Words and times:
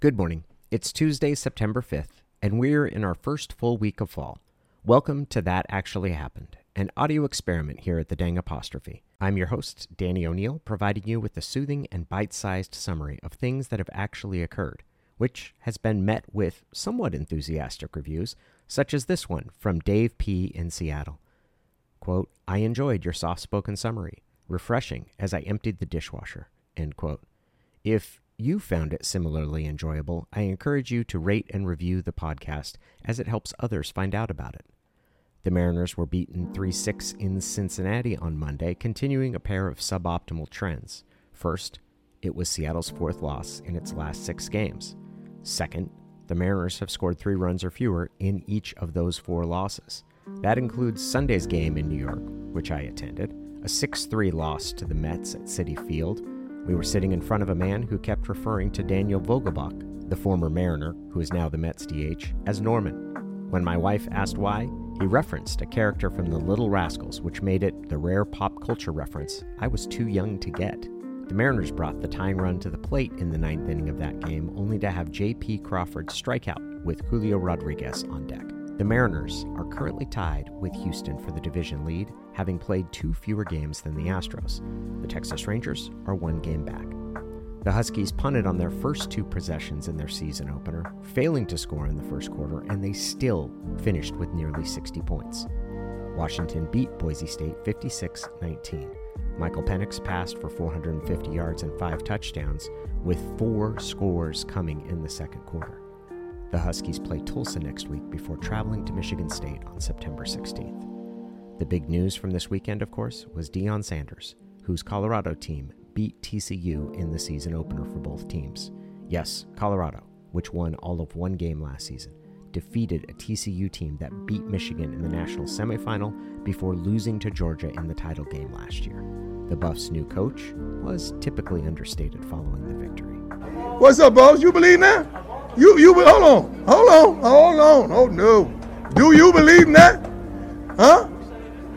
Good 0.00 0.16
morning. 0.16 0.44
It's 0.70 0.92
Tuesday, 0.92 1.34
September 1.34 1.82
5th, 1.82 2.22
and 2.40 2.60
we're 2.60 2.86
in 2.86 3.02
our 3.02 3.16
first 3.16 3.52
full 3.52 3.78
week 3.78 4.00
of 4.00 4.08
fall. 4.08 4.38
Welcome 4.84 5.26
to 5.26 5.42
That 5.42 5.66
Actually 5.70 6.12
Happened, 6.12 6.56
an 6.76 6.92
audio 6.96 7.24
experiment 7.24 7.80
here 7.80 7.98
at 7.98 8.08
the 8.08 8.14
Dang 8.14 8.38
Apostrophe. 8.38 9.02
I'm 9.20 9.36
your 9.36 9.48
host, 9.48 9.88
Danny 9.96 10.24
O'Neil, 10.24 10.60
providing 10.64 11.08
you 11.08 11.18
with 11.18 11.36
a 11.36 11.42
soothing 11.42 11.88
and 11.90 12.08
bite 12.08 12.32
sized 12.32 12.76
summary 12.76 13.18
of 13.24 13.32
things 13.32 13.68
that 13.68 13.80
have 13.80 13.90
actually 13.92 14.40
occurred, 14.40 14.84
which 15.16 15.52
has 15.62 15.78
been 15.78 16.04
met 16.04 16.26
with 16.32 16.64
somewhat 16.72 17.12
enthusiastic 17.12 17.96
reviews, 17.96 18.36
such 18.68 18.94
as 18.94 19.06
this 19.06 19.28
one 19.28 19.50
from 19.58 19.80
Dave 19.80 20.16
P. 20.16 20.52
in 20.54 20.70
Seattle. 20.70 21.18
Quote, 21.98 22.30
I 22.46 22.58
enjoyed 22.58 23.04
your 23.04 23.14
soft 23.14 23.40
spoken 23.40 23.74
summary, 23.74 24.22
refreshing 24.46 25.06
as 25.18 25.34
I 25.34 25.40
emptied 25.40 25.80
the 25.80 25.86
dishwasher. 25.86 26.50
End 26.76 26.96
quote. 26.96 27.24
If 27.82 28.20
you 28.38 28.60
found 28.60 28.92
it 28.92 29.04
similarly 29.04 29.66
enjoyable, 29.66 30.28
I 30.32 30.42
encourage 30.42 30.92
you 30.92 31.02
to 31.04 31.18
rate 31.18 31.50
and 31.52 31.66
review 31.66 32.02
the 32.02 32.12
podcast 32.12 32.76
as 33.04 33.18
it 33.18 33.26
helps 33.26 33.52
others 33.58 33.90
find 33.90 34.14
out 34.14 34.30
about 34.30 34.54
it. 34.54 34.64
The 35.42 35.50
Mariners 35.50 35.96
were 35.96 36.06
beaten 36.06 36.52
3 36.54 36.70
6 36.70 37.12
in 37.18 37.40
Cincinnati 37.40 38.16
on 38.16 38.38
Monday, 38.38 38.74
continuing 38.74 39.34
a 39.34 39.40
pair 39.40 39.66
of 39.66 39.78
suboptimal 39.78 40.50
trends. 40.50 41.04
First, 41.32 41.80
it 42.22 42.34
was 42.34 42.48
Seattle's 42.48 42.90
fourth 42.90 43.22
loss 43.22 43.60
in 43.64 43.74
its 43.74 43.92
last 43.92 44.24
six 44.24 44.48
games. 44.48 44.94
Second, 45.42 45.90
the 46.28 46.34
Mariners 46.34 46.78
have 46.78 46.90
scored 46.90 47.18
three 47.18 47.36
runs 47.36 47.64
or 47.64 47.70
fewer 47.70 48.10
in 48.20 48.44
each 48.46 48.74
of 48.74 48.92
those 48.92 49.18
four 49.18 49.46
losses. 49.46 50.04
That 50.42 50.58
includes 50.58 51.04
Sunday's 51.04 51.46
game 51.46 51.76
in 51.78 51.88
New 51.88 51.98
York, 51.98 52.20
which 52.52 52.70
I 52.70 52.80
attended, 52.82 53.34
a 53.64 53.68
6 53.68 54.04
3 54.06 54.30
loss 54.30 54.72
to 54.74 54.84
the 54.84 54.94
Mets 54.94 55.34
at 55.34 55.42
Citi 55.42 55.76
Field. 55.88 56.20
We 56.68 56.74
were 56.74 56.82
sitting 56.82 57.12
in 57.12 57.22
front 57.22 57.42
of 57.42 57.48
a 57.48 57.54
man 57.54 57.82
who 57.82 57.96
kept 57.96 58.28
referring 58.28 58.70
to 58.72 58.82
Daniel 58.82 59.22
Vogelbach, 59.22 60.10
the 60.10 60.16
former 60.16 60.50
Mariner, 60.50 60.94
who 61.10 61.20
is 61.20 61.32
now 61.32 61.48
the 61.48 61.56
Mets 61.56 61.86
DH, 61.86 62.26
as 62.46 62.60
Norman. 62.60 63.48
When 63.48 63.64
my 63.64 63.78
wife 63.78 64.06
asked 64.10 64.36
why, 64.36 64.68
he 65.00 65.06
referenced 65.06 65.62
a 65.62 65.66
character 65.66 66.10
from 66.10 66.26
The 66.26 66.36
Little 66.36 66.68
Rascals, 66.68 67.22
which 67.22 67.40
made 67.40 67.62
it 67.62 67.88
the 67.88 67.96
rare 67.96 68.26
pop 68.26 68.62
culture 68.62 68.92
reference 68.92 69.44
I 69.58 69.66
was 69.66 69.86
too 69.86 70.08
young 70.08 70.38
to 70.40 70.50
get. 70.50 70.82
The 70.82 71.34
Mariners 71.34 71.70
brought 71.70 72.02
the 72.02 72.08
tying 72.08 72.36
run 72.36 72.60
to 72.60 72.68
the 72.68 72.76
plate 72.76 73.12
in 73.12 73.30
the 73.30 73.38
ninth 73.38 73.70
inning 73.70 73.88
of 73.88 73.96
that 74.00 74.20
game, 74.20 74.52
only 74.54 74.78
to 74.80 74.90
have 74.90 75.10
J.P. 75.10 75.58
Crawford 75.58 76.10
strike 76.10 76.48
out 76.48 76.60
with 76.84 77.00
Julio 77.08 77.38
Rodriguez 77.38 78.04
on 78.04 78.26
deck. 78.26 78.44
The 78.78 78.84
Mariners 78.84 79.44
are 79.56 79.64
currently 79.64 80.06
tied 80.06 80.50
with 80.52 80.72
Houston 80.72 81.18
for 81.18 81.32
the 81.32 81.40
division 81.40 81.84
lead, 81.84 82.12
having 82.32 82.60
played 82.60 82.92
two 82.92 83.12
fewer 83.12 83.42
games 83.42 83.80
than 83.80 83.96
the 83.96 84.08
Astros. 84.08 84.60
The 85.02 85.08
Texas 85.08 85.48
Rangers 85.48 85.90
are 86.06 86.14
one 86.14 86.38
game 86.38 86.64
back. 86.64 86.86
The 87.64 87.72
Huskies 87.72 88.12
punted 88.12 88.46
on 88.46 88.56
their 88.56 88.70
first 88.70 89.10
two 89.10 89.24
possessions 89.24 89.88
in 89.88 89.96
their 89.96 90.06
season 90.06 90.48
opener, 90.48 90.94
failing 91.02 91.44
to 91.46 91.58
score 91.58 91.88
in 91.88 91.96
the 91.96 92.08
first 92.08 92.30
quarter, 92.30 92.60
and 92.70 92.82
they 92.82 92.92
still 92.92 93.50
finished 93.82 94.14
with 94.14 94.32
nearly 94.32 94.64
60 94.64 95.02
points. 95.02 95.48
Washington 96.14 96.68
beat 96.70 96.96
Boise 97.00 97.26
State 97.26 97.56
56 97.64 98.28
19. 98.40 98.92
Michael 99.38 99.64
Penix 99.64 100.02
passed 100.04 100.38
for 100.38 100.48
450 100.48 101.30
yards 101.30 101.64
and 101.64 101.76
five 101.80 102.04
touchdowns, 102.04 102.70
with 103.02 103.18
four 103.40 103.76
scores 103.80 104.44
coming 104.44 104.86
in 104.88 105.02
the 105.02 105.08
second 105.08 105.40
quarter. 105.46 105.80
The 106.50 106.58
Huskies 106.58 106.98
play 106.98 107.20
Tulsa 107.20 107.58
next 107.58 107.88
week 107.88 108.08
before 108.08 108.38
traveling 108.38 108.86
to 108.86 108.92
Michigan 108.94 109.28
State 109.28 109.60
on 109.66 109.80
September 109.80 110.24
16th. 110.24 111.58
The 111.58 111.66
big 111.66 111.90
news 111.90 112.14
from 112.14 112.30
this 112.30 112.48
weekend, 112.48 112.80
of 112.80 112.90
course, 112.90 113.26
was 113.34 113.50
Deion 113.50 113.84
Sanders, 113.84 114.34
whose 114.62 114.82
Colorado 114.82 115.34
team 115.34 115.74
beat 115.92 116.18
TCU 116.22 116.94
in 116.94 117.10
the 117.10 117.18
season 117.18 117.54
opener 117.54 117.84
for 117.84 117.98
both 117.98 118.28
teams. 118.28 118.70
Yes, 119.08 119.44
Colorado, 119.56 120.02
which 120.32 120.50
won 120.50 120.74
all 120.76 121.02
of 121.02 121.14
one 121.14 121.34
game 121.34 121.60
last 121.60 121.86
season, 121.86 122.14
defeated 122.52 123.04
a 123.10 123.12
TCU 123.12 123.70
team 123.70 123.98
that 123.98 124.26
beat 124.26 124.44
Michigan 124.44 124.94
in 124.94 125.02
the 125.02 125.08
national 125.08 125.44
semifinal 125.44 126.14
before 126.44 126.74
losing 126.74 127.18
to 127.18 127.30
Georgia 127.30 127.68
in 127.68 127.86
the 127.86 127.94
title 127.94 128.24
game 128.24 128.50
last 128.54 128.86
year. 128.86 129.04
The 129.50 129.56
Buffs' 129.56 129.90
new 129.90 130.06
coach 130.06 130.54
was 130.82 131.12
typically 131.20 131.66
understated 131.66 132.24
following 132.24 132.66
the 132.68 132.86
victory. 132.86 133.16
What's 133.78 134.00
up, 134.00 134.14
boss? 134.14 134.40
You 134.40 134.50
believe 134.50 134.80
that? 134.80 135.27
You 135.58 135.76
you 135.76 135.92
hold 135.92 136.22
on, 136.22 136.64
hold 136.68 136.88
on, 136.88 137.20
hold 137.20 137.60
on. 137.60 137.92
Oh 137.92 138.06
no. 138.06 138.44
Do 138.94 139.12
you 139.16 139.32
believe 139.32 139.72
that? 139.72 140.00
Huh? 140.76 141.08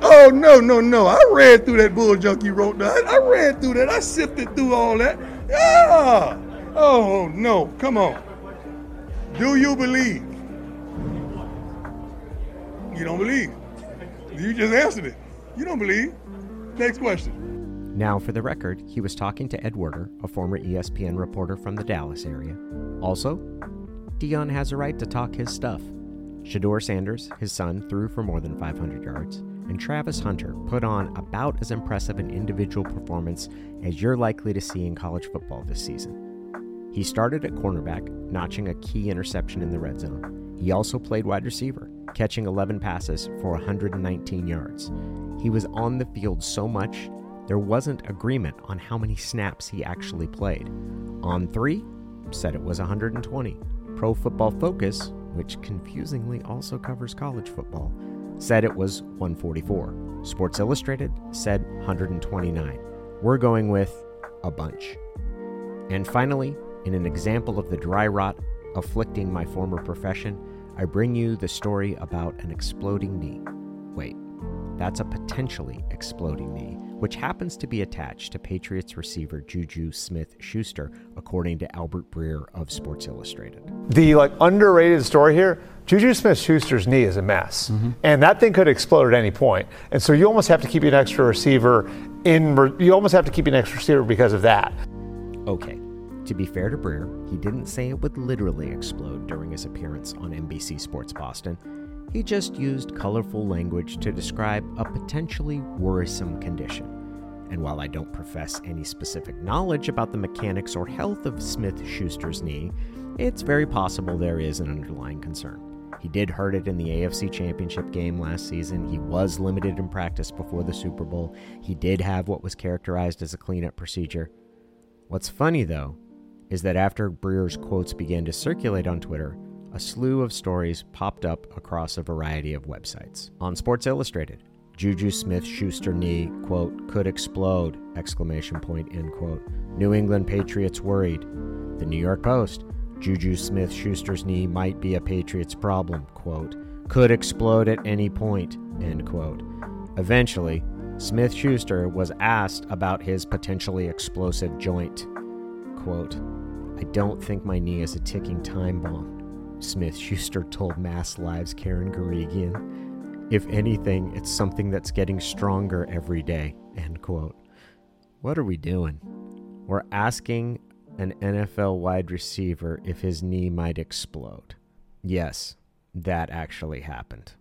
Oh 0.04 0.30
no, 0.32 0.60
no, 0.60 0.80
no. 0.80 1.08
I 1.08 1.20
read 1.32 1.66
through 1.66 1.78
that 1.78 1.96
bull 1.96 2.16
junk 2.16 2.44
you 2.44 2.54
wrote 2.54 2.78
down. 2.78 3.08
I 3.08 3.18
read 3.18 3.60
through 3.60 3.74
that. 3.76 3.90
I 3.90 4.00
sifted 4.00 4.56
through 4.56 4.76
all 4.76 5.00
that. 5.00 5.18
Yeah. 5.50 6.38
Oh 6.76 7.28
no. 7.34 7.74
Come 7.80 7.98
on. 7.98 8.22
Do 9.40 9.56
you 9.56 9.76
believe? 9.76 10.24
You 12.96 13.04
don't 13.04 13.18
believe. 13.18 13.52
You 14.32 14.54
just 14.54 14.74
answered 14.74 15.06
it. 15.06 15.16
You 15.58 15.66
don't 15.66 15.80
believe. 15.80 16.14
Next 16.78 17.00
question. 17.00 17.51
Now, 17.96 18.20
for 18.20 18.32
the 18.32 18.42
record, 18.42 18.82
he 18.88 19.02
was 19.02 19.16
talking 19.16 19.50
to 19.50 19.66
Ed 19.66 19.76
Werder, 19.76 20.10
a 20.24 20.28
former 20.28 20.58
ESPN 20.58 21.18
reporter 21.18 21.58
from 21.58 21.76
the 21.76 21.84
Dallas 21.84 22.26
area. 22.26 22.58
Also, 23.02 23.36
Deion 24.18 24.50
has 24.50 24.72
a 24.72 24.78
right 24.78 24.98
to 24.98 25.06
talk 25.06 25.36
his 25.36 25.50
stuff. 25.50 25.82
Shedeur 26.44 26.82
Sanders, 26.82 27.30
his 27.40 27.52
son, 27.52 27.88
threw 27.90 28.08
for 28.08 28.24
more 28.24 28.40
than 28.40 28.58
500 28.58 29.04
yards, 29.04 29.38
and 29.68 29.78
Travis 29.78 30.22
Hunter 30.22 30.56
put 30.68 30.86
on 30.86 31.16
about 31.18 31.58
as 31.60 31.72
impressive 31.72 32.18
an 32.18 32.32
individual 32.32 32.84
performance 32.84 33.50
as 33.84 34.02
you're 34.02 34.18
likely 34.18 34.54
to 34.54 34.62
see 34.62 34.86
in 34.86 34.96
college 34.96 35.30
football 35.30 35.64
this 35.68 35.86
season. 35.86 36.90
He 36.94 37.04
started 37.04 37.44
at 37.44 37.56
cornerback, 37.56 38.10
notching 38.32 38.70
a 38.70 38.76
key 38.76 39.10
interception 39.10 39.62
in 39.62 39.70
the 39.70 39.80
red 39.80 40.00
zone. 40.00 40.56
He 40.58 40.72
also 40.72 40.98
played 40.98 41.26
wide 41.26 41.46
receiver, 41.46 41.90
catching 42.14 42.46
11 42.46 42.80
passes 42.80 43.28
for 43.42 43.52
119 43.52 44.48
yards. 44.48 44.92
He 45.42 45.50
was 45.50 45.66
on 45.74 45.98
the 45.98 46.06
field 46.06 46.44
so 46.44 46.68
much 46.68 47.10
there 47.48 47.60
wasn't 47.60 48.10
agreement 48.10 48.56
on 48.66 48.78
how 48.78 48.98
many 48.98 49.16
snaps 49.16 49.68
he 49.68 49.84
actually 49.84 50.28
played. 50.28 50.68
On3, 51.22 51.84
said 52.34 52.56
it 52.56 52.64
was 52.64 52.80
120. 52.80 53.58
Pro 53.96 54.14
Football 54.14 54.52
Focus, 54.52 55.12
which 55.34 55.62
confusingly 55.62 56.42
also 56.44 56.78
covers 56.78 57.14
college 57.14 57.50
football, 57.50 57.92
said 58.38 58.64
it 58.64 58.76
was 58.76 59.02
144. 59.02 60.22
Sports 60.24 60.60
Illustrated 60.60 61.12
said 61.32 61.64
129. 61.78 62.80
We're 63.22 63.38
going 63.38 63.70
with 63.70 63.94
a 64.44 64.52
bunch. 64.52 64.98
And 65.90 66.08
finally, 66.08 66.56
in 66.86 66.94
an 66.94 67.06
example 67.06 67.60
of 67.60 67.70
the 67.70 67.78
dry 67.78 68.08
rot 68.08 68.38
afflicting 68.76 69.32
my 69.32 69.46
former 69.46 69.84
profession, 69.84 70.40
I 70.78 70.86
bring 70.86 71.16
you 71.16 71.36
the 71.36 71.48
story 71.48 71.96
about 71.96 72.34
an 72.40 72.52
exploding 72.52 73.20
knee. 73.20 73.42
Wait, 73.94 74.16
that's 74.78 75.02
a 75.02 75.06
potentially 75.06 75.84
exploding 75.92 76.54
knee, 76.54 76.78
which 77.02 77.16
happens 77.16 77.58
to 77.58 77.66
be 77.66 77.82
attached 77.82 78.32
to 78.32 78.38
Patriots 78.38 78.96
receiver 78.96 79.42
Juju 79.42 79.92
Smith 79.92 80.36
Schuster, 80.40 80.92
according 81.18 81.58
to 81.58 81.76
Albert 81.76 82.12
Breer 82.12 82.46
of 82.54 82.72
Sports 82.72 83.08
Illustrated. 83.08 83.64
The 83.90 84.14
like 84.14 84.32
underrated 84.40 85.04
story 85.04 85.34
here, 85.34 85.64
Juju 85.88 86.14
Smith-Schuster's 86.14 86.88
knee 86.88 87.02
is 87.02 87.18
a 87.18 87.22
mess, 87.24 87.70
mm-hmm. 87.70 87.92
and 88.04 88.22
that 88.22 88.40
thing 88.40 88.54
could 88.54 88.68
explode 88.68 89.08
at 89.08 89.14
any 89.16 89.32
point. 89.32 89.68
And 89.90 90.02
so 90.02 90.14
you 90.14 90.28
almost 90.28 90.48
have 90.50 90.62
to 90.62 90.68
keep 90.68 90.84
an 90.84 90.94
extra 90.94 91.26
receiver 91.26 91.90
in. 92.24 92.76
You 92.80 92.94
almost 92.94 93.14
have 93.14 93.26
to 93.26 93.32
keep 93.32 93.48
an 93.48 93.56
extra 93.56 93.80
receiver 93.80 94.04
because 94.04 94.32
of 94.32 94.44
that. 94.44 94.72
Okay, 95.48 95.80
to 96.26 96.36
be 96.36 96.46
fair 96.46 96.70
to 96.70 96.78
Breer, 96.78 97.28
he 97.32 97.36
didn't 97.36 97.66
say 97.66 97.90
it 97.90 98.00
would 98.00 98.16
literally 98.16 98.70
explode 98.70 99.26
during 99.26 99.50
his 99.50 99.66
appearance 99.66 100.14
on 100.20 100.34
NBC 100.34 100.80
Sports 100.80 101.14
Boston. 101.14 101.58
He 102.14 102.24
just 102.24 102.56
used 102.56 102.96
colorful 102.96 103.48
language 103.48 103.98
to 103.98 104.12
describe 104.12 104.66
a 104.78 104.84
potentially 104.84 105.62
worrisome 105.62 106.42
condition. 106.42 106.86
And 107.50 107.62
while 107.62 107.80
I 107.80 107.88
don't 107.88 108.12
profess 108.12 108.62
any 108.66 108.84
specific 108.84 109.36
knowledge 109.38 109.88
about 109.88 110.12
the 110.12 110.18
mechanics 110.18 110.76
or 110.76 110.86
health 110.86 111.26
of 111.26 111.42
Smith 111.42 111.86
Schuster's 111.88 112.42
knee, 112.42 112.72
it's 113.18 113.42
very 113.42 113.66
possible 113.66 114.18
there 114.18 114.40
is 114.40 114.60
an 114.60 114.70
underlying 114.70 115.22
concern. 115.22 115.62
He 116.02 116.10
did 116.10 116.30
hurt 116.30 116.56
it 116.56 116.68
in 116.68 116.78
the 116.78 116.88
AFC 116.88 117.32
Championship 117.32 117.92
game 117.92 118.20
last 118.20 118.50
season. 118.50 118.90
He 118.90 119.00
was 119.00 119.40
limited 119.40 119.78
in 119.80 119.88
practice 119.88 120.32
before 120.32 120.64
the 120.64 120.74
Super 120.74 121.04
Bowl. 121.04 121.36
He 121.62 121.76
did 121.76 122.02
have 122.02 122.28
what 122.28 122.44
was 122.44 122.56
characterized 122.56 123.22
as 123.22 123.34
a 123.34 123.38
cleanup 123.38 123.76
procedure. 123.76 124.32
What's 125.08 125.30
funny, 125.30 125.64
though, 125.64 125.98
is 126.50 126.62
that 126.64 126.76
after 126.76 127.10
Breer's 127.10 127.56
quotes 127.56 127.94
began 127.94 128.26
to 128.26 128.34
circulate 128.34 128.88
on 128.88 129.00
Twitter, 129.00 129.38
a 129.74 129.80
slew 129.80 130.22
of 130.22 130.34
stories 130.34 130.84
popped 130.92 131.26
up 131.26 131.46
across 131.56 131.98
a 131.98 132.04
variety 132.04 132.54
of 132.54 132.68
websites. 132.68 133.30
On 133.40 133.56
Sports 133.56 133.88
Illustrated, 133.88 134.44
Juju 134.76 135.12
Smith 135.12 135.46
Schuster 135.46 135.94
knee, 135.94 136.32
quote, 136.46 136.90
could 136.90 137.08
explode, 137.08 137.78
exclamation 137.98 138.60
point, 138.60 138.94
end 138.96 139.12
quote. 139.14 139.42
New 139.78 139.94
England 139.94 140.28
Patriots 140.28 140.82
worried. 140.82 141.22
The 141.22 141.86
New 141.86 141.98
York 141.98 142.24
Post, 142.24 142.66
Juju 143.00 143.36
Smith 143.36 143.72
Schuster's 143.72 144.26
knee 144.26 144.48
might 144.48 144.80
be 144.80 144.96
a 144.96 145.02
Patriots 145.02 145.56
problem, 145.56 146.06
quote, 146.14 146.56
could 146.90 147.12
explode 147.12 147.68
at 147.68 147.86
any 147.86 148.10
point, 148.10 148.58
end 148.82 149.08
quote. 149.08 149.42
Eventually, 149.98 150.64
Smith 150.98 151.34
Schuster 151.34 151.88
was 151.88 152.12
asked 152.20 152.66
about 152.70 153.02
his 153.02 153.26
potentially 153.26 153.88
explosive 153.88 154.58
joint. 154.58 155.08
Quote, 155.78 156.16
I 156.78 156.84
don't 156.92 157.24
think 157.24 157.46
my 157.46 157.60
knee 157.60 157.82
is 157.82 157.96
a 157.96 158.00
ticking 158.00 158.44
time 158.44 158.82
bomb, 158.82 159.21
Smith 159.64 159.96
Schuster 159.96 160.44
told 160.44 160.78
Mass 160.78 161.18
Live's 161.18 161.54
Karen 161.54 161.92
Guregian. 161.92 163.32
If 163.32 163.48
anything, 163.48 164.16
it's 164.16 164.30
something 164.30 164.72
that's 164.72 164.92
getting 164.92 165.20
stronger 165.20 165.88
every 165.90 166.24
day. 166.24 166.56
End 166.78 167.02
quote. 167.02 167.36
What 168.22 168.38
are 168.38 168.44
we 168.44 168.58
doing? 168.58 169.00
We're 169.68 169.84
asking 169.92 170.60
an 170.98 171.14
NFL 171.22 171.78
wide 171.78 172.12
receiver 172.12 172.82
if 172.84 173.02
his 173.02 173.24
knee 173.24 173.50
might 173.50 173.78
explode. 173.78 174.56
Yes, 175.04 175.56
that 175.96 176.30
actually 176.30 176.82
happened. 176.82 177.34